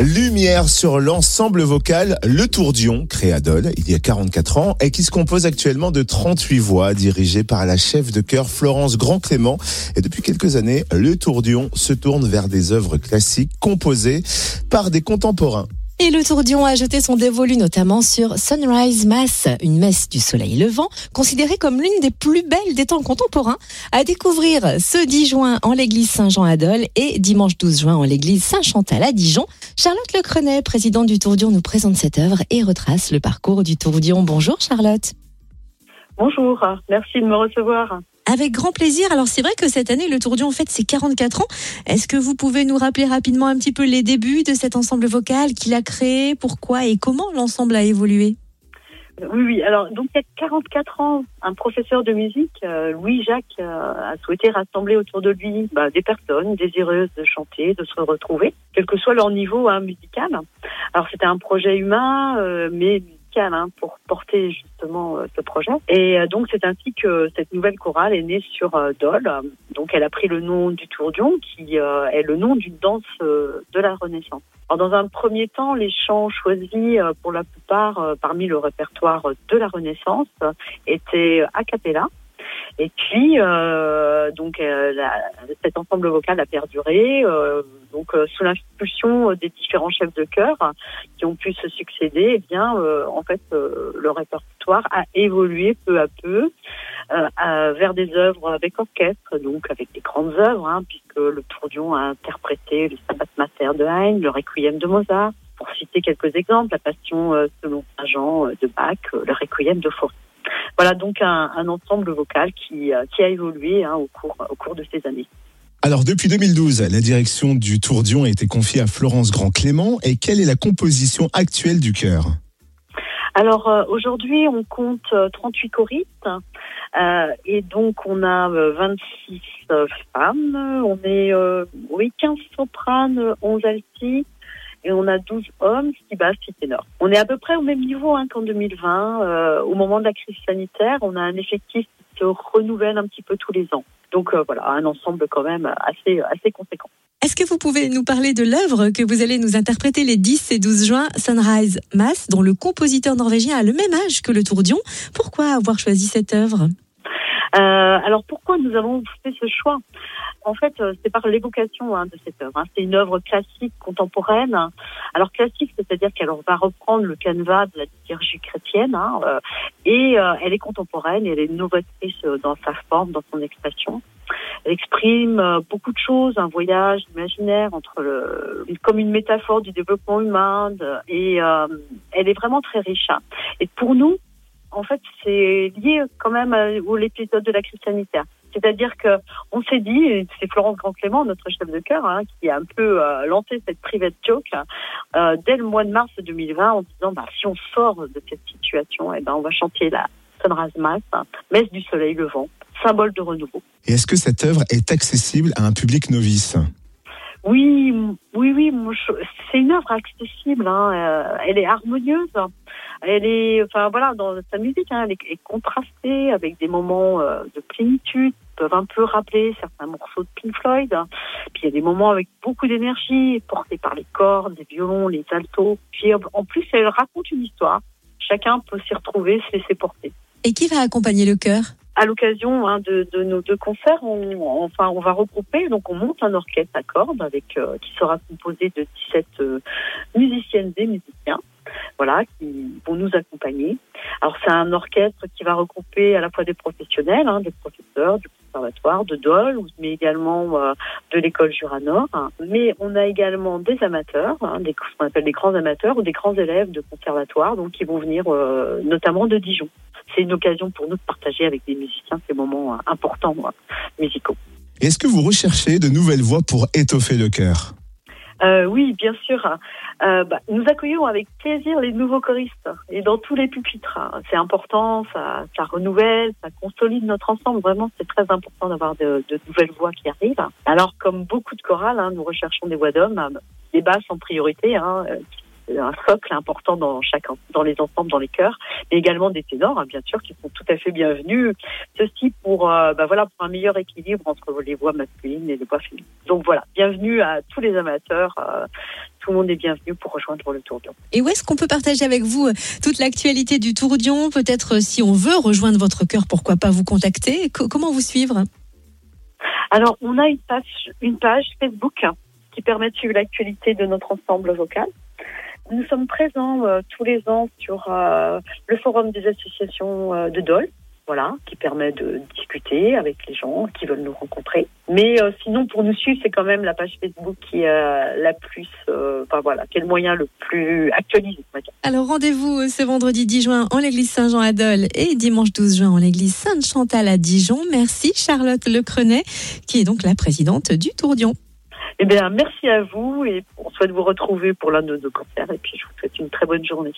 Lumière 0.00 0.70
sur 0.70 0.98
l'ensemble 0.98 1.60
vocal 1.60 2.18
Le 2.24 2.48
Tourdion, 2.48 3.04
créé 3.04 3.34
à 3.34 3.40
Dole 3.40 3.70
il 3.76 3.90
y 3.90 3.94
a 3.94 3.98
44 3.98 4.56
ans 4.56 4.76
et 4.80 4.90
qui 4.90 5.02
se 5.02 5.10
compose 5.10 5.44
actuellement 5.44 5.90
de 5.90 6.02
38 6.02 6.58
voix 6.58 6.94
dirigées 6.94 7.44
par 7.44 7.66
la 7.66 7.76
chef 7.76 8.10
de 8.10 8.22
chœur 8.22 8.48
Florence 8.48 8.96
Grand-Clément. 8.96 9.58
Et 9.96 10.00
depuis 10.00 10.22
quelques 10.22 10.56
années, 10.56 10.84
Le 10.90 11.16
Tourdion 11.16 11.68
se 11.74 11.92
tourne 11.92 12.26
vers 12.26 12.48
des 12.48 12.72
œuvres 12.72 12.96
classiques 12.96 13.52
composées 13.60 14.22
par 14.70 14.90
des 14.90 15.02
contemporains. 15.02 15.68
Et 16.02 16.10
le 16.10 16.24
Tourdion 16.24 16.64
a 16.64 16.76
jeté 16.76 17.02
son 17.02 17.14
dévolu 17.14 17.58
notamment 17.58 18.00
sur 18.00 18.38
Sunrise 18.38 19.06
Mass, 19.06 19.48
une 19.62 19.78
messe 19.78 20.08
du 20.08 20.18
soleil 20.18 20.56
levant, 20.56 20.88
considérée 21.12 21.58
comme 21.58 21.78
l'une 21.78 22.00
des 22.00 22.10
plus 22.10 22.42
belles 22.42 22.74
des 22.74 22.86
temps 22.86 23.02
contemporains, 23.02 23.58
à 23.92 24.02
découvrir 24.02 24.62
ce 24.80 25.06
10 25.06 25.26
juin 25.26 25.58
en 25.62 25.74
l'église 25.74 26.08
Saint-Jean 26.08 26.44
à 26.44 26.56
Dole 26.56 26.86
et 26.96 27.18
dimanche 27.18 27.58
12 27.58 27.80
juin 27.80 27.96
en 27.96 28.04
l'église 28.04 28.42
Saint-Chantal 28.42 29.02
à 29.02 29.12
Dijon. 29.12 29.44
Charlotte 29.76 30.10
Lecrenet, 30.16 30.62
présidente 30.62 31.04
du 31.04 31.18
Tourdion, 31.18 31.50
nous 31.50 31.60
présente 31.60 31.96
cette 31.96 32.16
œuvre 32.16 32.38
et 32.48 32.62
retrace 32.62 33.12
le 33.12 33.20
parcours 33.20 33.62
du 33.62 33.76
Tourdion. 33.76 34.22
Bonjour 34.22 34.58
Charlotte. 34.58 35.12
Bonjour, 36.16 36.64
merci 36.88 37.20
de 37.20 37.26
me 37.26 37.36
recevoir. 37.36 38.00
Avec 38.26 38.52
grand 38.52 38.72
plaisir. 38.72 39.10
Alors 39.12 39.28
c'est 39.28 39.42
vrai 39.42 39.52
que 39.58 39.68
cette 39.68 39.90
année, 39.90 40.08
le 40.08 40.18
Tourdion 40.18 40.50
fête 40.50 40.70
ses 40.70 40.84
44 40.84 41.42
ans. 41.42 41.46
Est-ce 41.86 42.06
que 42.08 42.16
vous 42.16 42.34
pouvez 42.34 42.64
nous 42.64 42.76
rappeler 42.76 43.06
rapidement 43.06 43.46
un 43.46 43.56
petit 43.56 43.72
peu 43.72 43.84
les 43.84 44.02
débuts 44.02 44.42
de 44.42 44.54
cet 44.54 44.76
ensemble 44.76 45.06
vocal, 45.06 45.54
qu'il 45.54 45.74
a 45.74 45.82
créé, 45.82 46.34
pourquoi 46.34 46.86
et 46.86 46.96
comment 46.96 47.30
l'ensemble 47.34 47.76
a 47.76 47.82
évolué? 47.82 48.36
Oui, 49.32 49.42
oui. 49.42 49.62
Alors, 49.62 49.90
donc, 49.90 50.06
il 50.14 50.18
y 50.18 50.20
a 50.20 50.48
44 50.48 51.00
ans, 51.00 51.24
un 51.42 51.54
professeur 51.54 52.02
de 52.04 52.12
musique, 52.12 52.56
euh, 52.64 52.92
Louis 52.92 53.22
Jacques, 53.22 53.44
euh, 53.58 53.92
a 54.12 54.16
souhaité 54.24 54.50
rassembler 54.50 54.96
autour 54.96 55.20
de 55.20 55.30
lui 55.30 55.68
bah, 55.72 55.90
des 55.90 56.02
personnes 56.02 56.54
désireuses 56.54 57.10
de 57.16 57.24
chanter, 57.24 57.74
de 57.74 57.84
se 57.84 58.00
retrouver, 58.00 58.54
quel 58.72 58.86
que 58.86 58.96
soit 58.96 59.14
leur 59.14 59.30
niveau 59.30 59.68
hein, 59.68 59.80
musical. 59.80 60.30
Alors, 60.94 61.08
c'était 61.10 61.26
un 61.26 61.38
projet 61.38 61.76
humain, 61.76 62.38
euh, 62.38 62.70
mais 62.72 63.02
Hein, 63.36 63.68
pour 63.78 63.98
porter 64.08 64.50
justement 64.50 65.18
euh, 65.18 65.26
ce 65.36 65.40
projet. 65.40 65.70
Et 65.88 66.18
euh, 66.18 66.26
donc 66.26 66.48
c'est 66.50 66.64
ainsi 66.64 66.92
que 66.92 67.30
cette 67.36 67.52
nouvelle 67.54 67.78
chorale 67.78 68.12
est 68.12 68.22
née 68.22 68.42
sur 68.52 68.74
euh, 68.74 68.92
Dole. 68.98 69.30
Donc 69.74 69.90
elle 69.94 70.02
a 70.02 70.10
pris 70.10 70.26
le 70.26 70.40
nom 70.40 70.70
du 70.70 70.88
Tourdion, 70.88 71.38
qui 71.38 71.76
est 71.76 72.22
le 72.22 72.36
nom 72.36 72.56
d'une 72.56 72.76
danse 72.78 73.04
de 73.20 73.80
la 73.80 73.94
Renaissance. 73.94 74.42
Alors, 74.68 74.90
dans 74.90 74.96
un 74.96 75.08
premier 75.08 75.48
temps, 75.48 75.74
les 75.74 75.90
chants 75.90 76.28
choisis 76.28 76.98
pour 77.22 77.32
la 77.32 77.44
plupart 77.44 78.14
parmi 78.20 78.46
le 78.46 78.58
répertoire 78.58 79.24
de 79.48 79.56
la 79.56 79.68
Renaissance 79.68 80.28
étaient 80.86 81.44
a 81.54 81.64
cappella. 81.64 82.08
Et 82.82 82.90
puis, 82.96 83.38
euh, 83.38 84.30
donc, 84.30 84.58
euh, 84.58 84.94
cet 85.62 85.76
ensemble 85.76 86.08
vocal 86.08 86.40
a 86.40 86.46
perduré, 86.46 87.22
euh, 87.26 87.60
donc 87.92 88.12
sous 88.34 88.42
l'impulsion 88.42 89.34
des 89.34 89.50
différents 89.50 89.90
chefs 89.90 90.14
de 90.14 90.24
chœur 90.24 90.56
qui 91.18 91.26
ont 91.26 91.36
pu 91.36 91.52
se 91.52 91.68
succéder. 91.68 92.36
Eh 92.36 92.38
bien, 92.38 92.72
en 92.72 93.22
fait, 93.22 93.42
le 93.52 94.10
répertoire 94.10 94.84
a 94.92 95.02
évolué 95.14 95.76
peu 95.84 96.00
à 96.00 96.06
peu 96.22 96.50
vers 97.10 97.92
des 97.92 98.14
œuvres 98.14 98.50
avec 98.50 98.78
orchestre, 98.78 99.36
donc 99.42 99.70
avec 99.70 99.92
des 99.92 100.00
grandes 100.00 100.32
œuvres, 100.38 100.66
hein, 100.66 100.82
puisque 100.88 101.16
le 101.16 101.42
Tourdion 101.50 101.94
a 101.94 102.00
interprété 102.00 102.88
le 102.88 102.96
Sabbat 103.06 103.26
Mater 103.36 103.76
de 103.76 103.84
Haydn, 103.84 104.22
le 104.22 104.30
Requiem 104.30 104.78
de 104.78 104.86
Mozart, 104.86 105.32
pour 105.58 105.68
citer 105.72 106.00
quelques 106.00 106.34
exemples, 106.34 106.68
la 106.72 106.78
Passion 106.78 107.32
selon 107.62 107.84
Saint 107.98 108.06
Jean 108.06 108.46
de 108.46 108.66
Bach, 108.74 108.96
le 109.12 109.34
Requiem 109.34 109.80
de 109.80 109.90
Fauré. 109.90 110.14
Voilà 110.80 110.94
donc 110.94 111.20
un, 111.20 111.68
ensemble 111.68 112.10
vocal 112.12 112.54
qui, 112.54 112.94
euh, 112.94 113.04
qui 113.14 113.22
a 113.22 113.28
évolué 113.28 113.84
hein, 113.84 113.96
au, 113.96 114.08
cours, 114.14 114.34
au 114.48 114.54
cours 114.54 114.74
de 114.74 114.82
ces 114.90 115.06
années. 115.06 115.26
Alors 115.82 116.04
depuis 116.04 116.30
2012, 116.30 116.80
la 116.90 117.00
direction 117.02 117.54
du 117.54 117.80
Tourdion 117.80 118.24
a 118.24 118.30
été 118.30 118.46
confiée 118.46 118.80
à 118.80 118.86
Florence 118.86 119.30
Grand-Clément. 119.30 119.98
Et 120.02 120.16
quelle 120.16 120.40
est 120.40 120.46
la 120.46 120.56
composition 120.56 121.28
actuelle 121.34 121.80
du 121.80 121.92
chœur? 121.92 122.24
Alors 123.34 123.68
euh, 123.68 123.84
aujourd'hui, 123.90 124.48
on 124.48 124.64
compte 124.64 125.04
38 125.34 125.66
euh, 125.66 125.68
choristes 125.70 126.28
et 127.44 127.60
donc 127.60 127.96
on 128.06 128.22
a 128.22 128.48
26 128.48 129.42
femmes, 130.14 130.82
on 130.86 130.98
est 131.04 131.30
oui 131.90 132.10
15 132.18 132.38
sopranes, 132.56 133.34
11 133.42 133.62
altis, 133.66 134.24
et 134.84 134.92
on 134.92 135.06
a 135.06 135.18
12 135.18 135.44
hommes, 135.60 135.92
6 136.10 136.16
basses, 136.16 136.36
6 136.44 136.54
ténors. 136.60 136.86
On 137.00 137.10
est 137.10 137.18
à 137.18 137.24
peu 137.24 137.38
près 137.38 137.56
au 137.56 137.62
même 137.62 137.80
niveau 137.80 138.14
hein, 138.16 138.26
qu'en 138.30 138.42
2020. 138.42 139.22
Euh, 139.22 139.62
au 139.62 139.74
moment 139.74 139.98
de 139.98 140.04
la 140.04 140.12
crise 140.12 140.36
sanitaire, 140.46 140.98
on 141.02 141.16
a 141.16 141.20
un 141.20 141.36
effectif 141.36 141.86
qui 141.86 142.18
se 142.18 142.24
renouvelle 142.24 142.98
un 142.98 143.06
petit 143.06 143.22
peu 143.22 143.36
tous 143.36 143.52
les 143.52 143.68
ans. 143.72 143.84
Donc 144.12 144.34
euh, 144.34 144.42
voilà, 144.46 144.68
un 144.68 144.84
ensemble 144.84 145.26
quand 145.28 145.42
même 145.42 145.66
assez, 145.66 146.20
assez 146.20 146.50
conséquent. 146.50 146.88
Est-ce 147.22 147.36
que 147.36 147.46
vous 147.46 147.58
pouvez 147.58 147.90
nous 147.90 148.02
parler 148.02 148.32
de 148.32 148.42
l'œuvre 148.42 148.88
que 148.88 149.02
vous 149.02 149.20
allez 149.22 149.38
nous 149.38 149.54
interpréter 149.54 150.04
les 150.04 150.16
10 150.16 150.52
et 150.52 150.58
12 150.58 150.86
juin, 150.86 151.06
Sunrise 151.18 151.78
Mass, 151.94 152.28
dont 152.28 152.40
le 152.40 152.54
compositeur 152.54 153.14
norvégien 153.14 153.58
a 153.58 153.62
le 153.62 153.74
même 153.74 153.92
âge 154.06 154.22
que 154.22 154.32
le 154.32 154.42
Tourdion 154.42 154.78
Pourquoi 155.14 155.54
avoir 155.54 155.78
choisi 155.78 156.06
cette 156.06 156.32
œuvre? 156.32 156.68
Alors 157.58 158.24
pourquoi 158.24 158.58
nous 158.58 158.76
avons 158.76 159.02
fait 159.22 159.34
ce 159.40 159.46
choix? 159.48 159.78
En 160.44 160.54
fait, 160.54 160.72
euh, 160.80 160.94
c'est 161.02 161.10
par 161.10 161.26
l'évocation 161.26 161.94
hein, 161.94 162.06
de 162.06 162.18
cette 162.24 162.40
œuvre. 162.40 162.56
Hein. 162.56 162.64
C'est 162.74 162.82
une 162.82 162.94
œuvre 162.94 163.18
classique, 163.18 163.74
contemporaine. 163.78 164.56
Alors 165.14 165.30
classique, 165.32 165.72
c'est-à-dire 165.76 166.10
qu'elle 166.14 166.30
va 166.46 166.56
reprendre 166.56 167.04
le 167.04 167.16
canevas 167.16 167.66
de 167.66 167.78
la 167.78 167.84
liturgie 167.84 168.40
chrétienne, 168.40 168.94
hein, 168.94 169.20
euh, 169.24 169.40
et 169.84 170.14
elle 170.42 170.52
est 170.52 170.58
contemporaine, 170.58 171.26
elle 171.26 171.38
est 171.38 171.50
novatrice 171.50 172.22
dans 172.42 172.56
sa 172.64 172.72
forme, 172.88 173.12
dans 173.12 173.22
son 173.32 173.40
expression. 173.40 174.02
Elle 174.64 174.72
exprime 174.72 175.60
beaucoup 175.68 175.92
de 175.92 175.98
choses, 175.98 176.34
un 176.36 176.48
voyage 176.48 177.02
imaginaire 177.14 177.74
entre 177.74 178.00
le, 178.00 178.66
comme 178.82 178.98
une 178.98 179.10
métaphore 179.10 179.60
du 179.60 179.72
développement 179.72 180.20
humain, 180.20 180.72
et 181.08 181.36
elle 181.36 182.28
est 182.28 182.34
vraiment 182.34 182.60
très 182.60 182.80
riche. 182.80 183.08
Et 183.58 183.66
pour 183.66 183.94
nous, 183.94 184.18
en 184.70 184.82
fait, 184.82 185.00
c'est 185.22 185.72
lié 185.76 186.02
quand 186.18 186.30
même 186.30 186.52
à 186.52 186.70
l'épisode 186.70 187.44
de 187.44 187.52
la 187.52 187.62
crise 187.62 187.80
sanitaire. 187.84 188.24
C'est-à-dire 188.52 188.96
que 188.96 189.08
on 189.52 189.62
s'est 189.62 189.80
dit, 189.80 190.26
c'est 190.38 190.50
Florence 190.50 190.76
Grand-Clément, 190.76 191.24
notre 191.24 191.48
chef 191.50 191.68
de 191.68 191.78
chœur, 191.80 192.04
hein, 192.04 192.22
qui 192.40 192.48
a 192.48 192.56
un 192.56 192.64
peu 192.64 193.02
euh, 193.02 193.26
lancé 193.26 193.62
cette 193.66 193.80
private 193.80 194.14
joke 194.26 194.46
euh, 195.16 195.36
dès 195.46 195.56
le 195.56 195.64
mois 195.64 195.84
de 195.84 195.90
mars 195.90 196.10
2020 196.18 196.72
en 196.72 196.82
disant, 196.82 197.12
bah, 197.12 197.26
si 197.38 197.46
on 197.46 197.54
sort 197.74 198.08
de 198.08 198.22
cette 198.28 198.40
situation, 198.50 199.14
eh 199.14 199.20
ben, 199.20 199.34
on 199.34 199.40
va 199.40 199.50
chanter 199.50 199.90
la 199.90 200.06
Sunrise 200.42 200.76
Mass, 200.76 201.02
messe 201.52 201.70
du 201.70 201.82
soleil 201.82 202.14
levant, 202.14 202.48
symbole 202.84 203.12
de 203.12 203.22
renouveau. 203.22 203.62
Et 203.86 203.92
est-ce 203.92 204.06
que 204.06 204.16
cette 204.16 204.44
œuvre 204.44 204.62
est 204.70 204.90
accessible 204.90 205.50
à 205.56 205.66
un 205.66 205.72
public 205.72 206.10
novice? 206.10 206.56
Oui, 207.44 207.94
oui, 208.34 208.52
oui, 208.54 208.72
c'est 209.50 209.58
une 209.58 209.72
œuvre 209.72 209.90
accessible. 209.90 210.66
Hein. 210.66 210.92
Euh, 210.92 211.36
elle 211.46 211.58
est 211.58 211.66
harmonieuse. 211.66 212.28
Elle 213.02 213.24
est, 213.24 213.62
enfin 213.62 213.88
voilà, 213.88 214.12
dans 214.14 214.34
sa 214.50 214.58
musique, 214.58 214.88
hein, 214.90 215.04
elle 215.04 215.12
est, 215.12 215.42
contrastée 215.42 216.32
avec 216.32 216.58
des 216.58 216.68
moments 216.68 217.20
euh, 217.20 217.44
de 217.54 217.60
plénitude, 217.60 218.34
peuvent 218.56 218.74
un 218.74 218.84
peu 218.84 219.04
rappeler 219.04 219.56
certains 219.58 219.86
morceaux 219.86 220.22
de 220.22 220.28
Pink 220.36 220.54
Floyd. 220.56 220.94
Puis 221.54 221.62
il 221.62 221.64
y 221.66 221.68
a 221.68 221.72
des 221.72 221.80
moments 221.80 222.10
avec 222.10 222.28
beaucoup 222.42 222.66
d'énergie, 222.66 223.42
portés 223.48 223.78
par 223.78 223.94
les 223.94 224.06
cordes, 224.12 224.54
les 224.58 224.66
violons, 224.68 225.08
les 225.08 225.24
altos. 225.30 225.78
Puis 225.92 226.12
en 226.14 226.44
plus, 226.44 226.64
elle 226.72 226.88
raconte 226.88 227.30
une 227.30 227.42
histoire. 227.42 227.80
Chacun 228.18 228.60
peut 228.70 228.78
s'y 228.86 228.94
retrouver, 228.94 229.40
se 229.50 229.56
laisser 229.56 229.74
porter. 229.74 230.12
Et 230.44 230.52
qui 230.52 230.68
va 230.68 230.80
accompagner 230.80 231.26
le 231.26 231.36
chœur? 231.36 231.62
À 231.96 232.06
l'occasion 232.06 232.66
hein, 232.66 232.80
de, 232.80 233.06
de, 233.12 233.24
nos 233.24 233.42
deux 233.42 233.56
concerts, 233.56 234.02
on, 234.02 234.64
enfin, 234.64 234.88
on 234.88 235.00
va 235.00 235.12
regrouper, 235.12 235.68
donc 235.68 235.90
on 235.90 235.94
monte 235.94 236.22
un 236.22 236.32
orchestre 236.32 236.70
à 236.74 236.82
cordes 236.82 237.20
avec 237.20 237.44
euh, 237.58 237.76
qui 237.78 237.92
sera 237.98 238.18
composé 238.28 238.72
de 238.74 238.86
17 239.12 239.26
euh, 239.40 239.60
musiciennes 240.16 240.72
et 240.78 240.86
musiciens, 240.86 241.40
voilà, 242.00 242.22
qui 242.38 242.80
vont 242.86 242.96
nous 242.96 243.10
accompagner. 243.12 243.76
Alors 244.22 244.36
c'est 244.42 244.52
un 244.52 244.72
orchestre 244.72 245.26
qui 245.36 245.44
va 245.44 245.54
regrouper 245.54 246.16
à 246.16 246.20
la 246.20 246.30
fois 246.30 246.44
des 246.44 246.54
professionnels, 246.54 247.28
hein, 247.28 247.40
des 247.40 247.52
professeurs 247.52 248.18
du 248.18 248.28
conservatoire 248.28 249.04
de 249.04 249.16
Dole, 249.16 249.60
mais 249.78 249.92
également 249.92 250.58
euh, 250.58 250.72
de 251.12 251.18
l'école 251.18 251.52
Juranor. 251.52 252.08
Mais 252.46 252.74
on 252.78 252.96
a 252.96 253.06
également 253.06 253.58
des 253.58 253.76
amateurs, 253.82 254.36
hein, 254.40 254.60
des, 254.60 254.72
ce 254.72 254.96
qu'on 254.96 255.06
appelle 255.06 255.24
des 255.24 255.32
grands 255.32 255.54
amateurs 255.54 255.98
ou 255.98 256.02
des 256.02 256.12
grands 256.12 256.34
élèves 256.34 256.70
de 256.70 256.82
conservatoire, 256.90 257.56
donc 257.56 257.72
qui 257.72 257.84
vont 257.84 257.98
venir 257.98 258.24
notamment 258.82 259.26
de 259.26 259.36
Dijon 259.36 259.68
c'est 260.14 260.22
une 260.22 260.32
occasion 260.32 260.70
pour 260.70 260.88
nous 260.88 260.96
de 260.96 261.02
partager 261.06 261.46
avec 261.46 261.62
des 261.66 261.74
musiciens 261.74 262.20
ces 262.28 262.34
moments 262.34 262.74
euh, 262.74 262.78
importants 262.86 263.36
euh, 263.38 263.50
musicaux. 264.02 264.36
Est-ce 264.80 264.98
que 264.98 265.06
vous 265.06 265.22
recherchez 265.22 265.78
de 265.78 265.88
nouvelles 265.88 266.22
voix 266.22 266.40
pour 266.46 266.66
étoffer 266.74 267.16
le 267.16 267.28
chœur 267.28 267.74
euh, 268.42 268.64
oui, 268.64 268.94
bien 268.94 269.14
sûr. 269.24 269.58
Bah, 270.00 270.40
nous 270.48 270.64
accueillons 270.66 271.04
avec 271.04 271.28
plaisir 271.38 271.78
les 271.80 271.92
nouveaux 271.92 272.20
choristes 272.20 272.70
et 272.88 273.02
dans 273.02 273.18
tous 273.18 273.34
les 273.34 273.48
pupitres. 273.48 273.98
C'est 274.30 274.36
important, 274.36 275.04
ça, 275.12 275.44
ça, 275.56 275.64
renouvelle, 275.64 276.32
ça 276.42 276.48
consolide 276.60 277.04
notre 277.04 277.30
ensemble. 277.30 277.60
Vraiment, 277.60 277.90
c'est 277.98 278.08
très 278.08 278.24
important 278.30 278.68
d'avoir 278.68 278.94
de, 278.96 279.22
nouvelles 279.46 279.72
voix 279.78 279.90
qui 279.92 280.08
arrivent. 280.08 280.48
Alors, 280.64 280.94
comme 280.98 281.24
beaucoup 281.24 281.54
de 281.54 281.62
chorales, 281.62 281.98
hein, 281.98 282.12
nous 282.14 282.24
recherchons 282.24 282.66
des 282.66 282.76
voix 282.76 282.92
d'hommes, 282.92 283.38
des 283.74 283.82
basses 283.82 284.08
en 284.08 284.16
priorité, 284.16 284.76
hein, 284.76 285.04
un 285.78 285.92
socle 286.08 286.32
important 286.32 286.76
dans 286.76 287.00
chaque, 287.02 287.26
dans 287.52 287.62
les 287.62 287.74
ensembles, 287.78 288.10
dans 288.10 288.18
les 288.18 288.28
chœurs, 288.28 288.58
mais 288.90 288.98
également 288.98 289.30
des 289.30 289.42
ténors, 289.42 289.78
hein, 289.78 289.86
bien 289.86 290.00
sûr, 290.04 290.22
qui 290.22 290.34
sont 290.42 290.48
tout 290.48 290.64
à 290.68 290.76
fait 290.76 290.90
bienvenus. 290.90 291.54
Ceci 291.98 292.32
pour, 292.42 292.66
bah 292.66 293.06
voilà, 293.06 293.26
pour 293.26 293.44
un 293.44 293.48
meilleur 293.48 293.76
équilibre 293.76 294.22
entre 294.26 294.60
les 294.62 294.74
voix 294.74 294.92
masculines 294.92 295.48
et 295.48 295.56
les 295.56 295.64
voix 295.64 295.78
féminines. 295.78 296.06
Donc 296.26 296.44
voilà, 296.44 296.64
bienvenue 296.74 297.20
à 297.20 297.40
tous 297.48 297.60
les 297.60 297.76
amateurs. 297.76 298.34
tout 299.20 299.30
le 299.30 299.36
monde 299.36 299.50
est 299.50 299.56
bienvenu 299.56 299.94
pour 299.94 300.12
rejoindre 300.12 300.52
le 300.52 300.60
Tourdion. 300.60 300.92
Et 301.12 301.20
où 301.20 301.28
est-ce 301.28 301.44
qu'on 301.44 301.56
peut 301.56 301.68
partager 301.68 302.04
avec 302.04 302.22
vous 302.22 302.48
toute 302.82 302.98
l'actualité 302.98 303.58
du 303.58 303.74
Tourdion 303.74 304.30
Peut-être 304.30 304.80
si 304.80 305.02
on 305.02 305.12
veut 305.12 305.36
rejoindre 305.36 305.78
votre 305.78 306.04
chœur, 306.06 306.22
pourquoi 306.28 306.56
pas 306.56 306.70
vous 306.70 306.84
contacter? 306.84 307.50
Comment 307.50 307.92
vous 307.92 308.00
suivre? 308.00 308.44
Alors, 309.70 309.96
on 310.00 310.18
a 310.18 310.26
une 310.28 310.38
page, 310.38 310.90
une 311.00 311.18
page 311.18 311.46
Facebook 311.60 312.04
qui 312.52 312.62
permet 312.62 312.90
de 312.90 312.96
suivre 312.96 313.14
l'actualité 313.14 313.74
de 313.74 313.86
notre 313.86 314.12
ensemble 314.12 314.52
vocal. 314.54 314.86
Nous 315.70 315.84
sommes 315.86 316.06
présents 316.08 316.66
euh, 316.66 316.80
tous 316.96 317.04
les 317.04 317.22
ans 317.26 317.48
sur 317.58 317.86
euh, 317.88 318.40
le 318.66 318.76
forum 318.78 319.12
des 319.12 319.24
associations 319.26 320.12
euh, 320.12 320.28
de 320.28 320.40
Dole, 320.40 320.68
voilà, 321.06 321.34
qui 321.46 321.54
permet 321.54 321.92
de 321.92 322.20
discuter 322.34 322.96
avec 322.96 323.16
les 323.28 323.34
gens 323.34 323.66
qui 323.78 323.86
veulent 323.86 324.02
nous 324.02 324.12
rencontrer. 324.12 324.66
Mais 324.88 325.16
sinon, 325.42 325.66
pour 325.66 325.82
nous 325.82 325.94
suivre, 325.94 326.20
c'est 326.22 326.30
quand 326.30 326.44
même 326.44 326.62
la 326.62 326.72
page 326.72 326.98
Facebook 327.00 327.34
qui 327.50 327.62
est 327.62 328.16
la 328.16 328.32
plus, 328.32 328.68
enfin 328.88 329.40
voilà, 329.42 329.64
le 329.74 329.86
moyen 329.86 330.14
le 330.14 330.28
plus 330.38 330.92
actualisé. 330.92 331.42
Alors 331.82 332.06
rendez-vous 332.06 332.68
ce 332.68 332.84
vendredi 332.84 333.26
10 333.26 333.42
juin 333.42 333.66
en 333.72 333.78
l'église 333.78 334.10
Saint-Jean 334.10 334.38
à 334.38 334.52
Dole 334.52 334.86
et 334.94 335.16
dimanche 335.16 335.52
12 335.52 335.78
juin 335.78 335.90
en 335.90 335.98
l'église 335.98 336.34
Sainte-Chantal 336.34 337.08
à 337.08 337.16
Dijon. 337.16 337.58
Merci 337.72 338.12
Charlotte 338.14 338.64
Lecrenet, 338.68 339.24
qui 339.66 339.80
est 339.80 339.84
donc 339.84 340.04
la 340.04 340.14
présidente 340.14 340.72
du 340.72 340.90
Tourdion. 340.90 341.34
Eh 342.02 342.06
bien, 342.06 342.30
merci 342.30 342.66
à 342.66 342.82
vous 342.82 343.26
et 343.26 343.44
on 343.58 343.68
souhaite 343.70 343.90
vous 343.90 344.02
retrouver 344.02 344.54
pour 344.54 344.70
l'un 344.70 344.80
de 344.80 344.96
nos 344.96 345.10
concerts 345.10 345.52
et 345.52 345.58
puis 345.58 345.76
je 345.76 345.84
vous 345.84 345.92
souhaite 345.98 346.18
une 346.18 346.30
très 346.30 346.46
bonne 346.46 346.64
journée. 346.64 346.94